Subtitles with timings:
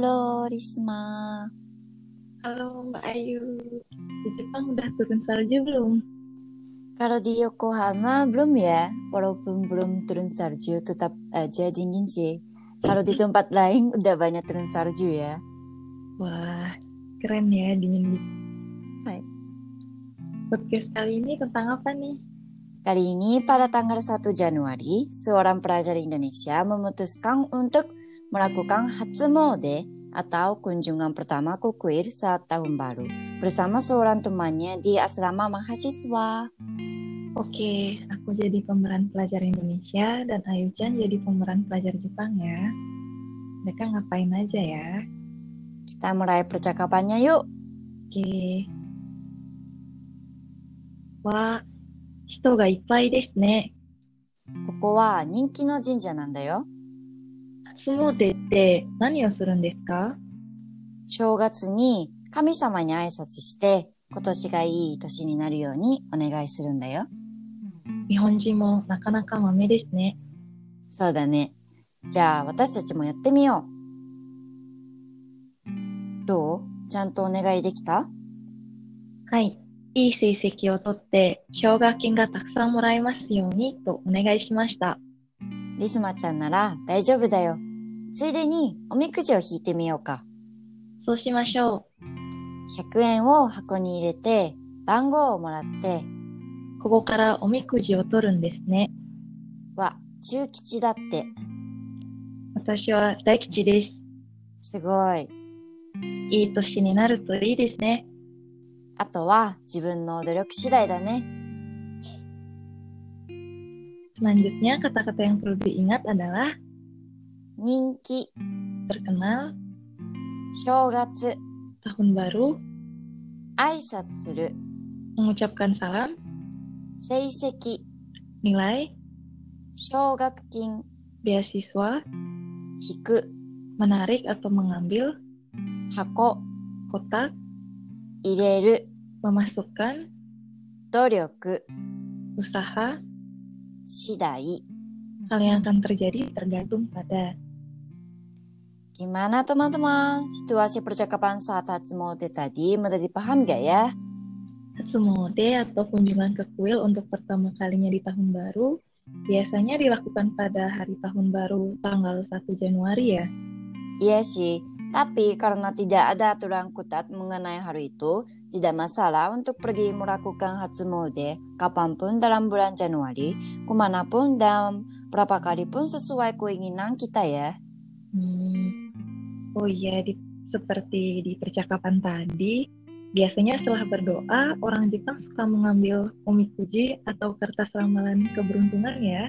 [0.00, 1.44] Halo Risma.
[2.40, 3.60] Halo Mbak Ayu.
[4.24, 5.92] Di Jepang udah turun salju belum?
[6.96, 12.40] Kalau di Yokohama belum ya, walaupun belum turun salju tetap aja dingin sih.
[12.80, 15.36] Kalau di tempat lain udah banyak turun salju ya.
[16.16, 16.72] Wah,
[17.20, 18.28] keren ya dingin gitu.
[19.04, 19.20] Hai.
[20.48, 22.16] Podcast kali ini tentang apa nih?
[22.88, 31.11] Kali ini pada tanggal 1 Januari, seorang pelajar Indonesia memutuskan untuk melakukan Hatsumode atau kunjungan
[31.11, 33.05] pertama ke kuil saat tahun baru
[33.43, 36.47] bersama seorang temannya di asrama mahasiswa.
[37.35, 42.71] Oke, aku jadi pemeran pelajar Indonesia dan Ayu Chan jadi pemeran pelajar Jepang ya.
[43.67, 44.89] Mereka ngapain aja ya?
[45.83, 47.43] Kita mulai percakapannya yuk.
[48.07, 48.71] Oke.
[51.25, 51.59] Wah,
[52.27, 53.73] 人がいっぱいですね。
[54.67, 56.65] ここは人気の神社なんだよ。
[57.82, 60.14] 初詣って何をするんですか？
[61.08, 67.06] 正月に神様に挨拶して今年がいい年になるようにお願いするんだよ。
[68.08, 70.18] 日本人もなかなか豆ですね。
[70.90, 71.54] そうだね。
[72.10, 73.64] じゃあ私たちもやってみよ
[75.66, 76.26] う。
[76.26, 76.90] どう？
[76.90, 78.06] ちゃんとお願いできた？
[79.30, 79.58] はい。
[79.94, 84.98] いい成績を取って、奨学金がたくさんもらえますようにとお願いしました。
[85.78, 87.56] リスマちゃんなら大丈夫だよ。
[88.14, 90.24] ついでにおみくじを引いてみようか。
[91.04, 91.86] そうしましょ
[92.94, 96.04] 100円を箱に入れて番号をもらって、
[96.78, 96.80] う。
[96.82, 98.90] ここからおみくじを取るんですね。
[99.76, 101.24] わ、中吉だって。
[102.54, 103.92] 私は大吉です。
[104.60, 105.28] すごい。
[106.30, 108.06] いい年になるといいですね。
[108.96, 111.24] あとは自分の努力次第だね。
[114.20, 116.52] Selanjutnya, kata-kata yang perlu diingat adalah
[117.59, 118.27] 人気、
[118.87, 119.55] terkenal,
[120.65, 121.35] 正月、
[121.81, 122.59] tahun baru,
[123.55, 124.51] 挨拶する、
[125.15, 126.15] mengucapkan salam,
[126.99, 127.83] 成績、
[128.43, 128.91] nilai,
[129.75, 130.83] 奨学金、
[131.23, 132.03] beasiswa,
[132.81, 133.31] 引く、
[133.79, 135.15] menarik atau mengambil,
[135.95, 136.43] 箱、
[136.91, 137.31] kotak,
[138.23, 138.89] 入れる、
[139.23, 140.11] memasukkan,
[140.91, 141.63] 努力、
[142.37, 142.99] usaha,
[143.85, 144.75] 次第。
[145.29, 147.33] hal yang akan terjadi tergantung pada.
[149.00, 150.28] Gimana teman-teman?
[150.28, 153.96] Situasi percakapan saat Hatsumode tadi mudah dipaham gak ya?
[154.76, 158.76] Hatsumode atau kunjungan ke kuil untuk pertama kalinya di tahun baru
[159.24, 163.24] biasanya dilakukan pada hari tahun baru tanggal 1 Januari ya.
[164.04, 164.60] Iya sih,
[164.92, 171.40] tapi karena tidak ada aturan ketat mengenai hal itu, tidak masalah untuk pergi melakukan Hatsumode
[171.56, 173.32] kapan pun dalam bulan Januari,
[173.64, 177.56] ke mana pun dan berapa kali pun sesuai keinginan kita ya.
[178.12, 178.79] Hmm.
[179.58, 180.14] Oh iya, di,
[180.50, 182.66] seperti di percakapan tadi,
[183.10, 189.26] biasanya setelah berdoa, orang Jepang suka mengambil omikuji atau kertas ramalan keberuntungan ya.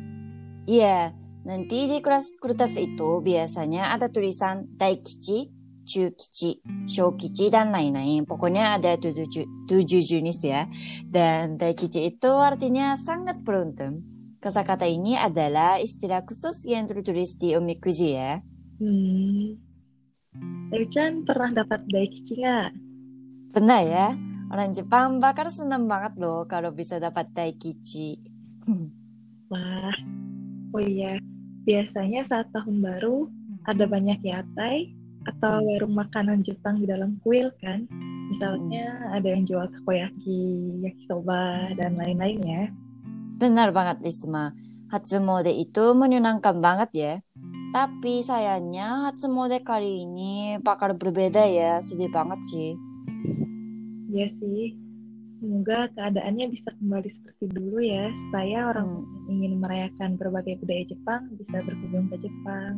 [0.70, 1.00] Iya,
[1.42, 5.50] nanti di kelas kertas itu biasanya ada tulisan Daikichi,
[5.82, 8.24] Chukichi, Shokichi, dan lain-lain.
[8.30, 10.70] Pokoknya ada tujuh, tujuh jenis ya.
[11.10, 14.06] Dan Daikichi itu artinya sangat beruntung.
[14.42, 18.42] Kata-kata ini adalah istilah khusus yang tertulis di omikuji ya.
[18.82, 19.71] Hmm.
[20.72, 22.72] Ayu-chan pernah dapat daikichi nggak?
[23.52, 24.08] Pernah ya?
[24.52, 28.20] Orang Jepang bakal senang banget loh kalau bisa dapat Daikichi.
[29.48, 29.96] Wah,
[30.76, 31.16] oh iya,
[31.64, 33.32] biasanya saat tahun baru
[33.64, 34.92] ada banyak yatai
[35.24, 37.88] atau warung makanan Jepang di dalam kuil kan.
[38.32, 40.44] Misalnya ada yang jual takoyaki,
[40.84, 42.64] yakisoba, dan lain-lain ya.
[43.40, 44.52] Benar banget Risma.
[44.92, 47.14] Hatsumode itu menyenangkan banget ya.
[47.72, 51.80] Tapi sayangnya Hatsumode kali ini bakal berbeda ya.
[51.80, 52.76] Sedih banget sih.
[54.12, 54.76] Iya sih.
[55.40, 59.32] Semoga keadaannya bisa kembali seperti dulu ya, supaya orang Hmm.
[59.32, 62.76] ingin merayakan berbagai budaya Jepang bisa berkunjung ke Jepang.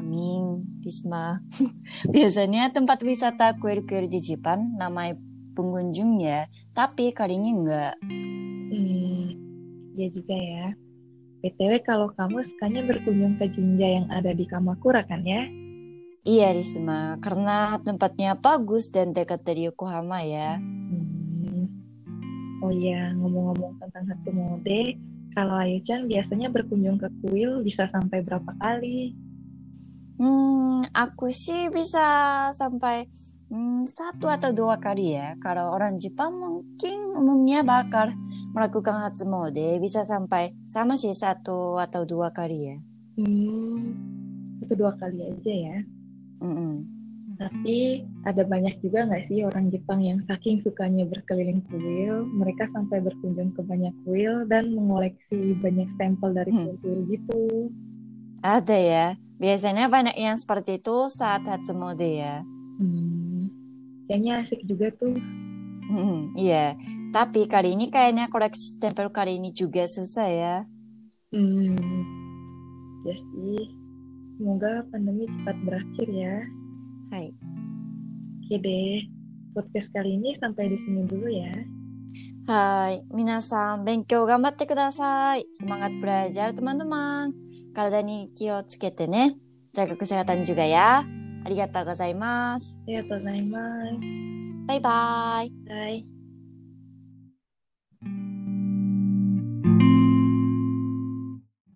[0.00, 1.38] Amin, Risma.
[2.16, 5.20] Biasanya tempat wisata kuil-kuil di Jepang namanya
[5.52, 6.48] pengunjung ya.
[6.72, 7.94] Tapi kali ini enggak.
[8.72, 9.36] Hmm,
[9.94, 10.72] ya juga ya.
[11.42, 15.42] BTW kalau kamu sukanya berkunjung ke Jinja yang ada di Kamakura kan ya?
[16.22, 20.62] Iya Risma, karena tempatnya bagus dan dekat dari Yokohama ya.
[20.62, 21.66] Hmm.
[22.62, 25.02] Oh iya, ngomong-ngomong tentang Hatsumode,
[25.34, 29.10] kalau Ayu-chan biasanya berkunjung ke kuil bisa sampai berapa kali?
[30.22, 32.06] Hmm, aku sih bisa
[32.54, 33.10] sampai
[33.52, 35.36] hmm, satu atau dua kali ya.
[35.44, 38.16] Kalau orang Jepang mungkin umumnya bakal
[38.56, 42.76] melakukan Hatsumode bisa sampai sama sih satu atau dua kali ya.
[43.20, 43.92] Hmm,
[44.64, 45.76] satu dua kali aja ya.
[46.40, 46.88] Mm-mm.
[47.36, 53.02] Tapi ada banyak juga nggak sih orang Jepang yang saking sukanya berkeliling kuil, mereka sampai
[53.02, 56.70] berkunjung ke banyak kuil dan mengoleksi banyak sampel dari Hmm.
[56.70, 57.42] kuil-kuil gitu.
[58.46, 59.06] Ada ya.
[59.42, 62.46] Biasanya banyak yang seperti itu saat Hatsumode ya
[64.12, 65.16] kayaknya asik juga tuh.
[65.88, 66.76] Hmm, iya,
[67.16, 70.56] tapi kali ini kayaknya koleksi stempel kali ini juga selesai ya.
[71.32, 71.72] Hmm,
[73.08, 73.72] ya sih.
[74.36, 76.36] Semoga pandemi cepat berakhir ya.
[77.08, 77.32] Hai.
[78.44, 79.00] Oke deh,
[79.56, 81.52] podcast kali ini sampai di sini dulu ya.
[82.52, 85.48] Hai, minasan, benkyou gambatte kudasai.
[85.56, 87.32] Semangat belajar teman-teman.
[87.72, 89.40] Karena ini kio tsukete ne.
[89.72, 91.00] Jaga kesehatan juga ya.
[91.44, 92.78] ありがとうございます。
[92.86, 94.22] ありがとうございます。
[94.66, 95.52] バイバイ。
[95.68, 96.11] はい。